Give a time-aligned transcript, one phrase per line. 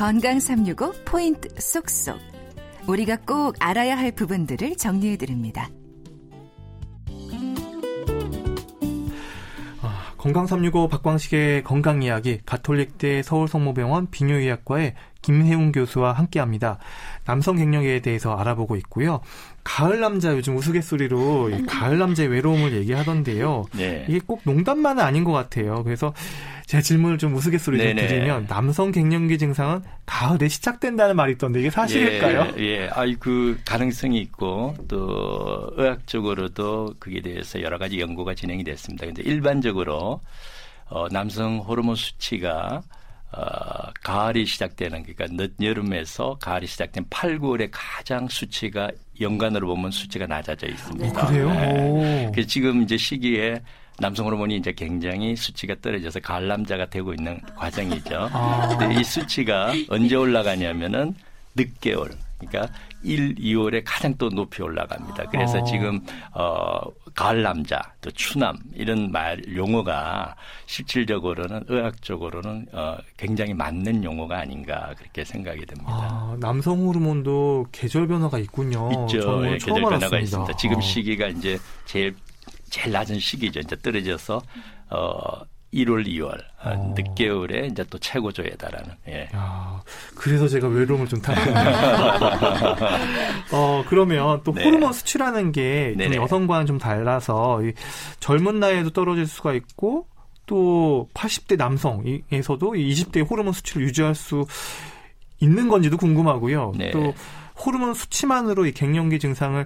[0.00, 2.18] 건강 365 포인트 쏙쏙.
[2.88, 5.68] 우리가 꼭 알아야 할 부분들을 정리해 드립니다.
[9.82, 16.78] 아, 건강 365 박광식의 건강 이야기 가톨릭대 서울성모병원 비뇨의학과의 김혜웅 교수와 함께합니다.
[17.24, 19.20] 남성 갱년기에 대해서 알아보고 있고요.
[19.62, 23.66] 가을 남자 요즘 우스갯소리로 가을 남자의 외로움을 얘기하던데요.
[23.76, 24.06] 네.
[24.08, 25.84] 이게 꼭 농담만은 아닌 것 같아요.
[25.84, 26.14] 그래서
[26.66, 32.54] 제 질문을 좀 우스갯소리 좀 드리면 남성 갱년기 증상은 가을에 시작된다는 말이 있던데 이게 사실일까요?
[32.58, 32.88] 예, 예.
[32.92, 39.04] 아이 그 가능성이 있고 또 의학적으로도 그에 대해서 여러 가지 연구가 진행이 됐습니다.
[39.04, 40.20] 근데 일반적으로
[40.86, 42.82] 어, 남성 호르몬 수치가
[43.32, 50.66] 어, 가을이 시작되는 그러니까 늦여름에서 가을이 시작된 8, 9월에 가장 수치가 연간으로 보면 수치가 낮아져
[50.66, 51.22] 있습니다.
[51.22, 51.48] 어, 그래요?
[51.52, 52.30] 네.
[52.32, 53.60] 그래서 지금 이제 시기에
[53.98, 58.30] 남성 호르몬이 이제 굉장히 수치가 떨어져서 가을 남자가 되고 있는 과정이죠.
[58.32, 58.76] 아.
[58.78, 61.14] 근데 이 수치가 언제 올라가냐면은
[61.54, 65.26] 늦게 올 그러니까 1, 2월에 가장 또 높이 올라갑니다.
[65.30, 65.64] 그래서 어.
[65.64, 66.00] 지금
[66.34, 66.80] 어
[67.14, 70.34] 가을 남자, 또 추남 이런 말 용어가
[70.66, 75.90] 실질적으로는 의학적으로는 어 굉장히 맞는 용어가 아닌가 그렇게 생각이 됩니다.
[75.90, 78.90] 아, 남성 호르몬도 계절 변화가 있군요.
[78.92, 79.44] 있죠.
[79.46, 80.18] 예, 계절 변화가 알았습니다.
[80.18, 80.56] 있습니다.
[80.56, 80.80] 지금 어.
[80.80, 82.14] 시기가 이제 제일
[82.70, 83.60] 제일 낮은 시기죠.
[83.60, 84.40] 이제 떨어져서
[84.90, 85.40] 어
[85.72, 86.94] 1월, 2월 어.
[86.96, 88.90] 늦겨울에 이제 또 최고조에 달하는.
[89.08, 89.28] 예.
[89.34, 89.80] 야,
[90.16, 91.54] 그래서 제가 외로움을 좀 타는.
[93.52, 94.64] 어 그러면 또 네.
[94.64, 97.60] 호르몬 수치라는 게 여성과는 좀 달라서
[98.18, 100.06] 젊은 나이에도 떨어질 수가 있고
[100.46, 104.46] 또 80대 남성에서도 20대 호르몬 수치를 유지할 수
[105.38, 106.72] 있는 건지도 궁금하고요.
[106.76, 106.90] 네.
[106.90, 107.14] 또
[107.64, 109.64] 호르몬 수치만으로 이 갱년기 증상을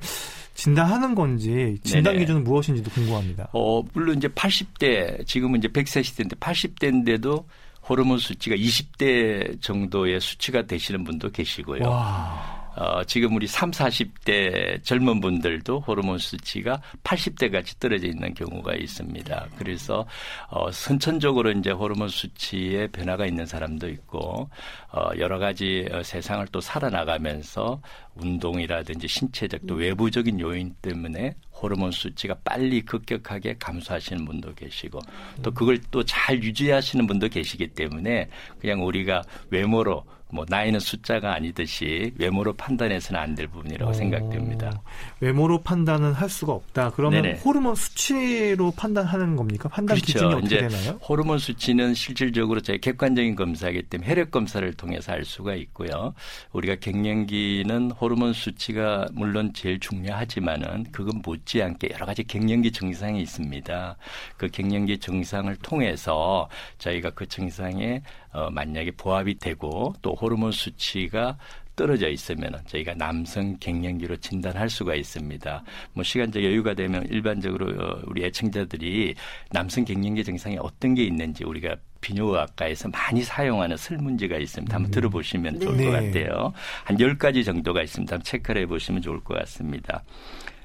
[0.54, 3.48] 진단하는 건지 진단 기준은 무엇인지도 궁금합니다.
[3.52, 7.44] 어, 물론 이제 80대 지금은 이제 100세 시대인데 80대인데도
[7.88, 11.84] 호르몬 수치가 20대 정도의 수치가 되시는 분도 계시고요.
[11.88, 12.53] 와.
[12.76, 19.48] 어, 지금 우리 3, 40대 젊은 분들도 호르몬 수치가 80대 같이 떨어져 있는 경우가 있습니다.
[19.58, 20.06] 그래서
[20.48, 24.48] 어, 선천적으로 이제 호르몬 수치에 변화가 있는 사람도 있고
[24.92, 27.80] 어, 여러 가지 어, 세상을 또 살아나가면서
[28.16, 35.00] 운동이라든지 신체적 또 외부적인 요인 때문에 호르몬 수치가 빨리 급격하게 감소하시는 분도 계시고
[35.42, 38.28] 또 그걸 또 잘 유지하시는 분도 계시기 때문에
[38.60, 44.80] 그냥 우리가 외모로 뭐 나이는 숫자가 아니듯이 외모로 판단해서는 안 될 부분이라고 오, 생각됩니다.
[45.20, 46.90] 외모로 판단은 할 수가 없다.
[46.94, 47.38] 그러면 네네.
[47.40, 49.68] 호르몬 수치로 판단하는 겁니까?
[49.68, 50.06] 판단 그렇죠.
[50.12, 50.98] 기준이 어떻게 되나요?
[51.08, 56.14] 호르몬 수치는 실질적으로 저희 객관적인 검사이기 때문에 혈액 검사를 통해서 알 수가 있고요.
[56.52, 63.96] 우리가 갱년기는 호르몬 수치가 물론 제일 중요하지만은 그건 못지않게 여러 가지 갱년기 증상이 있습니다.
[64.36, 68.02] 그 갱년기 증상을 통해서 저희가 그 증상에
[68.32, 71.36] 어, 만약에 보합이 되고 또 호르몬 수치가
[71.76, 75.64] 떨어져 있으면 저희가 남성 갱년기로 진단할 수가 있습니다.
[75.92, 79.14] 뭐 시간적 여유가 되면 일반적으로 어, 우리 애청자들이
[79.50, 84.74] 남성 갱년기 증상이 어떤 게 있는지 우리가 비뇨의학과에서 많이 사용하는 설문지가 있습니다.
[84.74, 84.92] 한번 음.
[84.92, 85.84] 들어보시면 좋을 네.
[85.84, 86.52] 것 같아요.
[86.84, 88.14] 한 10가지 정도가 있습니다.
[88.14, 90.04] 한번 체크를 해보시면 좋을 것 같습니다.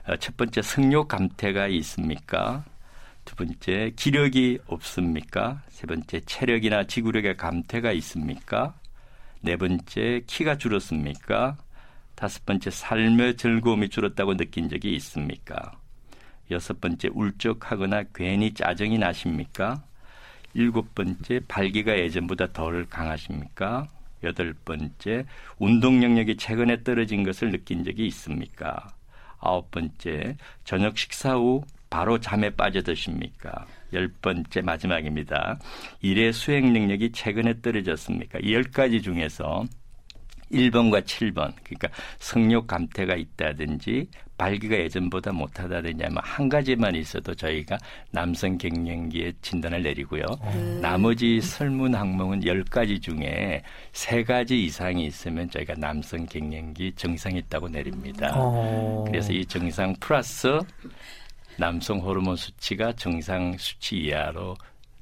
[0.05, 2.63] 어, 첫 번째 성욕 감퇴가 있습니까?
[3.25, 5.61] 두 번째 기력이 없습니까?
[5.69, 8.78] 세 번째 체력이나 지구력의 감퇴가 있습니까?
[9.41, 11.57] 네 번째 키가 줄었습니까?
[12.15, 15.79] 다섯 번째 삶의 즐거움이 줄었다고 느낀 적이 있습니까?
[16.51, 19.81] 여섯 번째 울적하거나 괜히 짜증이 나십니까?
[20.53, 23.87] 일곱 번째 발기가 예전보다 덜 강하십니까?
[24.23, 25.25] 여덟 번째
[25.57, 28.87] 운동 능력이 최근에 떨어진 것을 느낀 적이 있습니까?
[29.37, 30.35] 아홉 번째
[30.65, 33.65] 저녁 식사 후 바로 잠에 빠져드십니까?
[33.93, 35.59] 열 번째 마지막입니다.
[36.01, 38.39] 일의 수행 능력이 최근에 떨어졌습니까?
[38.41, 39.65] 이열 가지 중에서
[40.51, 41.89] 1번과 7번, 그러니까
[42.19, 47.77] 성욕 감퇴가 있다든지 발기가 예전보다 못하다든지 하면 한 가지만 있어도 저희가
[48.11, 50.23] 남성 갱년기에 진단을 내리고요.
[50.53, 50.79] 음.
[50.81, 53.61] 나머지 설문 항목은 10가지 중에
[53.91, 58.31] 3가지 이상이 있으면 저희가 남성 갱년기 증상이 있다고 내립니다.
[58.33, 59.03] 어.
[59.05, 60.57] 그래서 이 증상 플러스
[61.59, 64.55] 남성 호르몬 수치가 정상 수치 이하로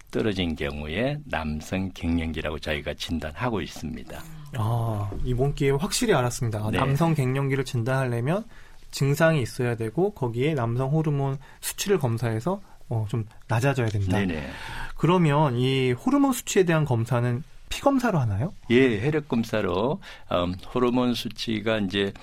[0.10, 4.24] 떨어진 경우에 남성 갱년기라고 저희가 진단하고 있습니다.
[4.58, 6.72] 아, 이번 기회에 확실히 알았습니다.
[6.72, 6.78] 네.
[6.78, 8.46] 남성 갱년기를 진단하려면
[8.92, 14.18] 증상이 있어야 되고 거기에 남성 호르몬 수치를 검사해서 어, 좀 낮아져야 된다.
[14.18, 14.50] 네네.
[14.96, 18.54] 그러면 이 호르몬 수치에 대한 검사는 피 검사로 하나요?
[18.70, 20.00] 예, 혈액 검사로
[20.32, 22.14] 음, 호르몬 수치가 이제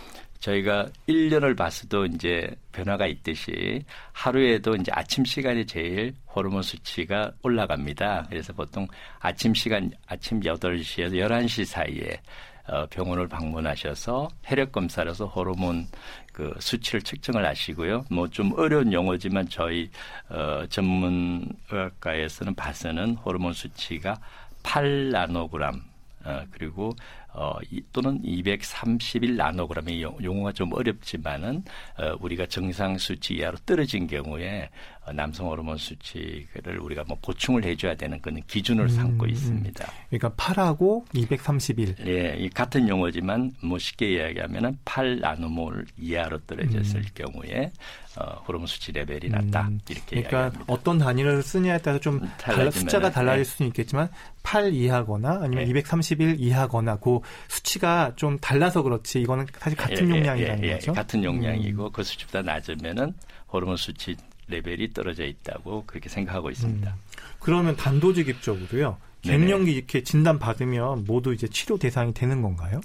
[0.40, 3.82] 저희가 1년을 봤어도 이제 변화가 있듯이
[4.12, 8.26] 하루에도 이제 아침 시간이 제일 호르몬 수치가 올라갑니다.
[8.28, 8.86] 그래서 보통
[9.20, 12.20] 아침 시간 아침 8시에서 11시 사이에
[12.66, 15.86] 어, 병원을 방문하셔서 혈액 검사로서 호르몬
[16.32, 18.04] 그 수치를 측정을 하시고요.
[18.10, 19.90] 뭐 좀 어려운 용어지만 저희
[20.30, 24.16] 어, 전문의학과에서는 봐서는 호르몬 수치가
[24.62, 25.80] 8 나노그램
[26.24, 26.90] 어, 그리고
[27.34, 31.64] 어, 이, 또는 231 나노그램의 용어가 좀 어렵지만은
[31.98, 34.70] 어, 우리가 정상 수치 이하로 떨어진 경우에
[35.04, 39.30] 어, 남성 호르몬 수치를 우리가 뭐 보충을 해줘야 되는 그런 기준을 음, 삼고 음.
[39.30, 39.92] 있습니다.
[40.08, 41.96] 그러니까 8하고 231.
[42.06, 47.04] 예, 이 같은 용어지만 뭐 쉽게 이야기하면은 8 나노몰 이하로 떨어졌을 음.
[47.14, 47.72] 경우에
[48.16, 49.80] 어, 호르몬 수치 레벨이 낮다 음.
[49.88, 50.72] 이렇게 그러니까 이야기합니다.
[50.72, 53.50] 어떤 단위를 쓰냐에 따라서 좀 달라, 숫자가 달라질 네.
[53.50, 54.08] 수는 있겠지만
[54.44, 55.70] 8 이하거나 아니면 네.
[55.70, 60.74] 231 이하거나 그 수치가 좀 달라서 그렇지 이거는 사실 같은 예, 예 용량이라는 예, 예,
[60.74, 60.92] 거죠.
[60.92, 61.92] 같은 용량이고 음.
[61.92, 63.14] 그 수치보다 낮으면은
[63.52, 64.16] 호르몬 수치
[64.48, 66.90] 레벨이 떨어져 있다고 그렇게 생각하고 있습니다.
[66.90, 66.98] 음.
[67.38, 68.98] 그러면 단도직입적으로요.
[69.22, 72.80] 갱년기 이렇게 진단 받으면 모두 이제 치료 대상이 되는 건가요?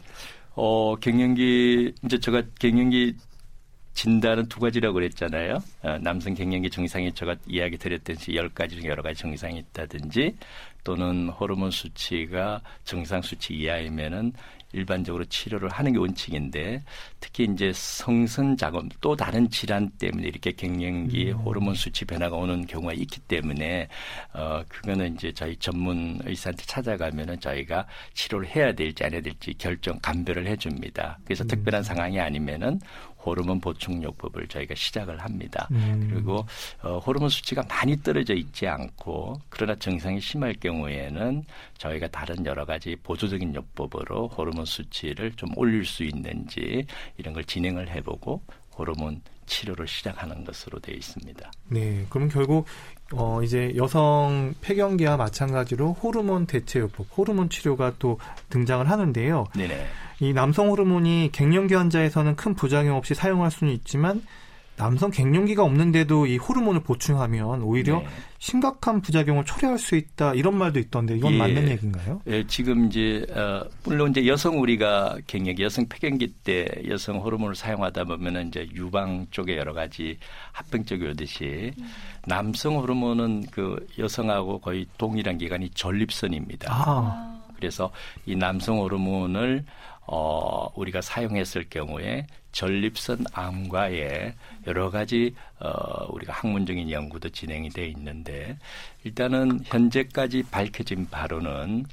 [0.56, 3.16] 어, 갱년기 이제 제가 갱년기
[3.94, 5.62] 진단은 두 가지라고 그랬잖아요.
[5.82, 10.38] 어, 남성 갱년기 증상이 제가 이야기 드렸듯이 열 가지 중에 여러 가지 증상이 있다든지
[10.84, 14.34] 또는 호르몬 수치가 정상 수치 이하이면은
[14.72, 16.84] 일반적으로 치료를 하는 게 원칙인데
[17.20, 21.38] 특히 이제 성선 작업 또 다른 질환 때문에 이렇게 갱년기 음.
[21.38, 23.88] 호르몬 수치 변화가 오는 경우가 있기 때문에
[24.34, 29.98] 어 그거는 이제 저희 전문 의사한테 찾아가면은 저희가 치료를 해야 될지 안 해야 될지 결정
[30.02, 31.18] 감별을 해 줍니다.
[31.26, 31.48] 그래서 음.
[31.48, 32.80] 특별한 상황이 아니면은
[33.24, 35.68] 호르몬 보충요법을 저희가 시작을 합니다.
[35.72, 36.10] 음.
[36.12, 36.46] 그리고
[36.82, 41.44] 어, 호르몬 수치가 많이 떨어져 있지 않고 그러나 증상이 심할 경우에는
[41.78, 46.86] 저희가 다른 여러 가지 보조적인 요법으로 호르몬 수치를 좀 올릴 수 있는지
[47.18, 48.42] 이런 걸 진행을 해보고
[48.80, 51.52] 호르몬 치료를 시작하는 것으로 되어 있습니다.
[51.68, 52.66] 네, 그럼 결국
[53.12, 59.48] 어 이제 여성 폐경기와 마찬가지로 호르몬 대체 요법, 호르몬 치료가 또 등장을 하는데요.
[59.56, 59.88] 네네.
[60.22, 64.22] 이 남성 호르몬이 갱년기 환자에서는 큰 부작용 없이 사용할 수는 있지만
[64.80, 68.08] 남성 갱년기가 없는데도 이 호르몬을 보충하면 오히려 네.
[68.38, 71.38] 심각한 부작용을 초래할 수 있다 이런 말도 있던데 이건 예.
[71.38, 72.22] 맞는 얘기인가요?
[72.28, 78.06] 예, 지금 이제 어, 물론 이제 여성 우리가 갱년기, 여성 폐경기 때 여성 호르몬을 사용하다
[78.06, 80.18] 보면은 이제 유방 쪽에 여러 가지
[80.54, 81.90] 합병증이 오듯이 음.
[82.26, 86.72] 남성 호르몬은 그 여성하고 거의 동일한 기관이 전립선입니다.
[86.72, 87.42] 아.
[87.58, 87.92] 그래서
[88.26, 89.66] 이 남성 호르몬을
[90.08, 94.34] 어, 우리가 사용했을 경우에 전립선 암과의
[94.68, 98.58] 여러 가지 어, 우리가 학문적인 연구도 진행이 돼 있는데
[99.04, 101.86] 일단은 현재까지 밝혀진 바로는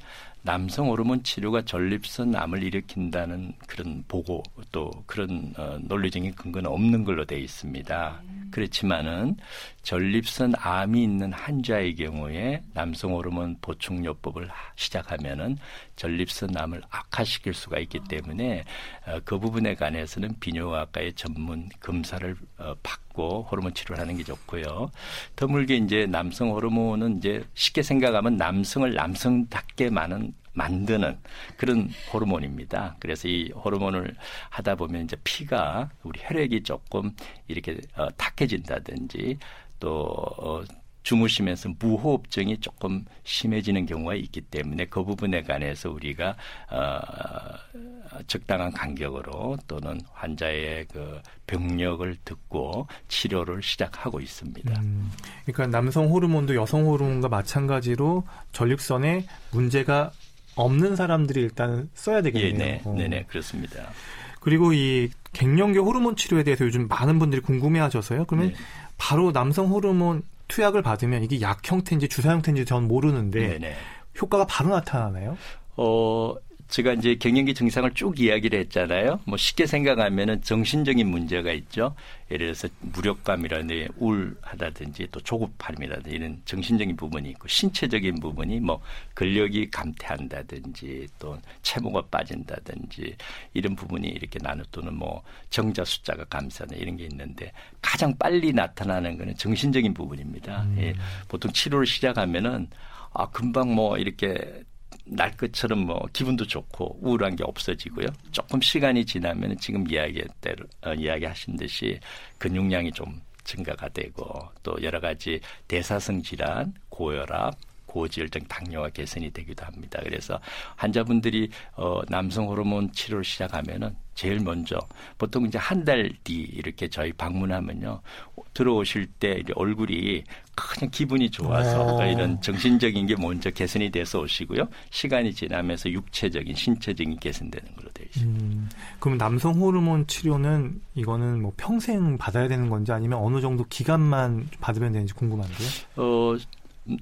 [0.47, 4.41] 남성 호르몬 치료가 전립선 암을 일으킨다는 그런 보고
[4.71, 8.21] 또 그런 어, 논리적인 근거는 없는 걸로 돼 있습니다.
[8.51, 9.35] 그렇지만은
[9.83, 14.47] 전립선 암이 있는 환자의 경우에 남성 호르몬 보충요법을
[14.77, 15.57] 시작하면은
[15.97, 18.63] 전립선 암을 악화시킬 수가 있기 때문에
[19.05, 24.91] 어, 그 부분에 관해서는 비뇨학과의 전문 검사를 어, 받고 호르몬 치료를 하는 게 좋고요.
[25.35, 31.19] 드물게 이제 남성 호르몬은 이제 쉽게 생각하면 남성을 남성답게 많은 만드는
[31.55, 32.95] 그런 호르몬입니다.
[32.99, 34.15] 그래서 이 호르몬을
[34.49, 37.11] 하다 보면 이제 피가 우리 혈액이 조금
[37.47, 39.37] 이렇게 어, 탁해진다든지
[39.79, 40.03] 또
[40.37, 40.63] 어,
[41.07, 46.35] 주무시면서 무호흡증이 조금 심해지는 경우가 있기 때문에 그 부분에 관해서 우리가
[46.69, 54.81] 어, 적당한 간격으로 또는 환자의 그 병력을 듣고 치료를 시작하고 있습니다.
[54.81, 55.09] 음,
[55.45, 60.11] 그러니까 남성 호르몬도 여성 호르몬과 마찬가지로 전립선에 문제가
[60.55, 62.49] 없는 사람들이 일단 써야 되겠네요.
[62.49, 62.93] 예, 네, 어.
[62.97, 63.91] 네, 네, 그렇습니다.
[64.41, 68.25] 그리고 이 갱년기 호르몬 치료에 대해서 요즘 많은 분들이 궁금해하셔서요.
[68.25, 68.55] 그러면 네.
[68.97, 73.59] 바로 남성 호르몬 투약을 받으면 이게 약 형태인지 주사 형태인지 전 모르는데 네네.
[73.59, 73.75] 네.
[74.19, 75.37] 효과가 바로 나타나나요?
[75.75, 76.33] 어,
[76.67, 79.21] 제가 이제 갱년기 증상을 쭉 이야기를 했잖아요.
[79.25, 81.95] 뭐 쉽게 생각하면은 정신적인 문제가 있죠.
[82.29, 88.81] 예를 들어서 무력감이라든지 우울하다든지 또 조급함이라든지 이런 정신적인 부분이 있고 신체적인 부분이 뭐
[89.13, 93.15] 근력이 감퇴한다든지 또 체모가 빠진다든지
[93.53, 99.17] 이런 부분이 이렇게 나누 또는 뭐 정자 숫자가 감소하는 이런 게 있는데 가장 빨리 나타나는
[99.17, 100.63] 거는 정신적인 부분입니다.
[100.63, 100.75] 음.
[100.79, 100.93] 예,
[101.29, 102.67] 보통 치료를 시작하면은
[103.13, 104.63] 아 금방 뭐 이렇게
[105.09, 108.07] 날 것처럼 뭐 기분도 좋고 우울한 게 없어지고요.
[108.31, 111.99] 조금 시간이 지나면 지금 이야기대로 어, 이야기하신 듯이
[112.37, 117.55] 근육량이 좀 증가가 되고 또 여러 가지 대사성 질환, 고혈압,
[117.87, 119.99] 고지혈증, 당뇨가 개선이 되기도 합니다.
[120.03, 120.39] 그래서
[120.75, 124.79] 환자분들이 어, 남성 호르몬 치료를 시작하면은 제일 먼저
[125.17, 128.01] 보통 이제 한 달 뒤 이렇게 저희 방문하면요
[128.53, 130.23] 들어오실 때 얼굴이
[130.55, 132.13] 그냥 기분이 좋아서 네.
[132.13, 138.43] 이런 정신적인 게 먼저 개선이 돼서 오시고요 시간이 지나면서 육체적인 신체적인 개선되는 걸로 되어 있습니다.
[138.43, 144.49] 음, 그럼 남성 호르몬 치료는 이거는 뭐 평생 받아야 되는 건지 아니면 어느 정도 기간만
[144.59, 145.67] 받으면 되는지 궁금한데요.
[145.97, 146.35] 어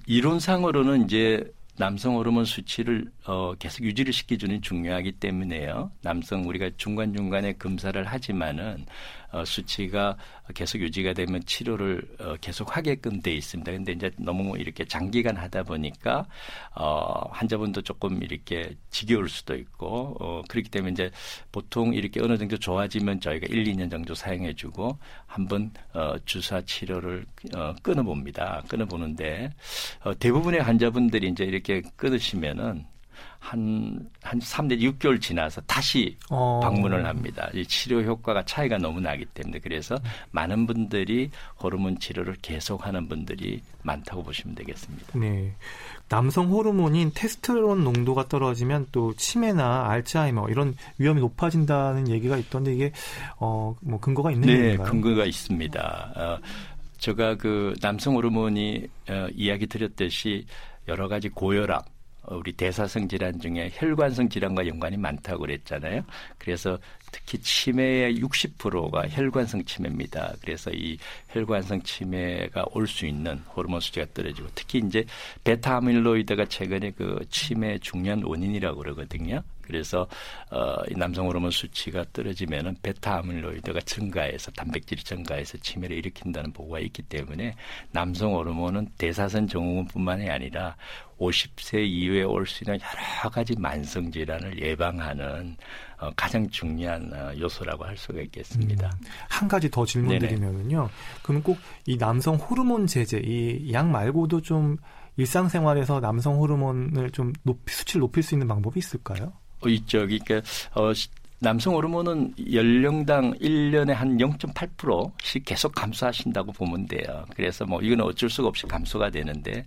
[0.08, 1.44] 이론상으로는 이제
[1.78, 5.92] 남성 호르몬 수치를 어, 계속 유지를 시켜주는 중요하기 때문에요.
[6.02, 8.86] 남성 우리가 중간 중간에 검사를 하지만은
[9.25, 10.16] 어, 수치가
[10.54, 13.72] 계속 유지가 되면 치료를 어, 계속 하게끔 돼 있습니다.
[13.72, 16.26] 근데 이제 너무 이렇게 장기간 하다 보니까
[16.76, 21.12] 어, 환자분도 조금 이렇게 지겨울 수도 있고 어, 그렇기 때문에 이제
[21.52, 27.26] 보통 이렇게 어느 정도 좋아지면 저희가 1, 2년 정도 사용해주고 한번 어, 주사 치료를
[27.56, 28.64] 어, 끊어봅니다.
[28.68, 29.52] 끊어보는데
[30.04, 32.86] 어, 대부분의 환자분들이 이제 이렇게 끊으시면은
[33.46, 36.60] 한, 한 3, 내 6개월 지나서 다시 어.
[36.64, 37.48] 방문을 합니다.
[37.54, 39.96] 이 치료 효과가 차이가 너무 나기 때문에 그래서
[40.32, 41.30] 많은 분들이
[41.62, 45.20] 호르몬 치료를 계속하는 분들이 많다고 보시면 되겠습니다.
[45.20, 45.54] 네.
[46.10, 52.92] 남성 호르몬인 테스트론 농도가 떨어지면 또 치매나 알츠하이머 이런 위험이 높아진다는 얘기가 있던데 이게
[53.38, 54.90] 어, 뭐 근거가 있는 네, 얘기인가요?
[54.90, 56.14] 근거가 있습니다.
[56.16, 56.40] 어,
[56.98, 60.48] 제가 그 남성 호르몬이 어, 이야기 드렸듯이
[60.88, 61.95] 여러 가지 고혈압
[62.30, 66.04] 우리 대사성 질환 중에 혈관성 질환과 연관이 많다고 그랬잖아요.
[66.38, 66.78] 그래서
[67.12, 70.34] 특히 치매의 60%가 혈관성 치매입니다.
[70.42, 70.98] 그래서 이
[71.30, 75.06] 혈관성 치매가 올 수 있는 호르몬 수치가 떨어지고 특히 이제
[75.44, 79.42] 베타 아밀로이드가 최근에 그 치매 중요한 원인이라고 그러거든요.
[79.66, 80.08] 그래서
[80.52, 87.02] 어, 이 남성 호르몬 수치가 떨어지면은 베타 아밀로이드가 증가해서 단백질이 증가해서 치매를 일으킨다는 보고가 있기
[87.04, 87.56] 때문에
[87.92, 90.76] 남성 호르몬은 대사선 증후군뿐만이 아니라
[91.18, 95.56] 50세 이후에 올 수 있는 여러 가지 만성 질환을 예방하는
[95.98, 98.88] 어, 가장 중요한 어, 요소라고 할 수가 있겠습니다.
[98.88, 100.90] 음, 한 가지 더 질문드리면은요.
[101.24, 104.78] 그럼 꼭이 남성 호르몬 제제 이 약 말고도 좀
[105.18, 109.32] 일상생활에서 남성 호르몬을 좀 높이, 수치를 높일 수 있는 방법이 있을까요?
[109.66, 110.08] 어, 있죠.
[110.08, 110.42] 그러니까
[110.74, 110.92] 어,
[111.40, 117.26] 남성 호르몬은 연령당 1년에 한 0.8%씩 계속 감소하신다고 보면 돼요.
[117.36, 119.66] 그래서 뭐 이건 어쩔 수가 없이 감소가 되는데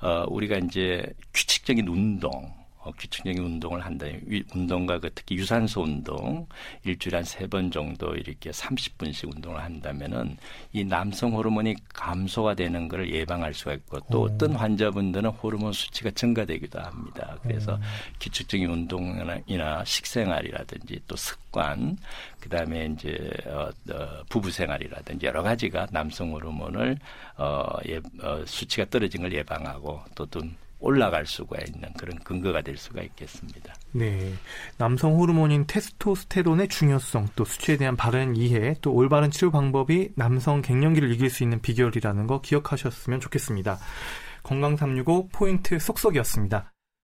[0.00, 2.57] 어 우리가 이제 규칙적인 운동
[2.88, 4.06] 어, 규칙적인 운동을 한다.
[4.54, 6.46] 운동과 그 특히 유산소 운동
[6.84, 10.36] 일주일에 한 세 번 정도 이렇게 30분씩 운동을 한다면은
[10.72, 14.24] 이 남성 호르몬이 감소가 되는 것을 예방할 수가 있고 또 오.
[14.24, 17.36] 어떤 환자분들은 호르몬 수치가 증가되기도 합니다.
[17.42, 17.78] 그래서 오.
[18.20, 21.96] 규칙적인 운동이나 식생활이라든지 또 습관
[22.40, 26.98] 그다음에 이제 어, 어, 부부 생활이라든지 여러 가지가 남성 호르몬을
[27.36, 30.40] 어, 예, 어, 수치가 떨어진 걸 예방하고 또또
[30.80, 33.74] 올라갈 수가 있는 그런 근거가 될 수가 있겠습니다.
[33.92, 34.32] 네.
[34.76, 41.10] 남성 호르몬인 테스토스테론의 중요성, 또 수치에 대한 바른 이해, 또 올바른 치료 방법이 남성 갱년기를
[41.12, 43.78] 이길 수 있는 비결이라는 거 기억하셨으면 좋겠습니다.
[44.44, 46.72] 건강365 포인트 쏙쏙이었습니다.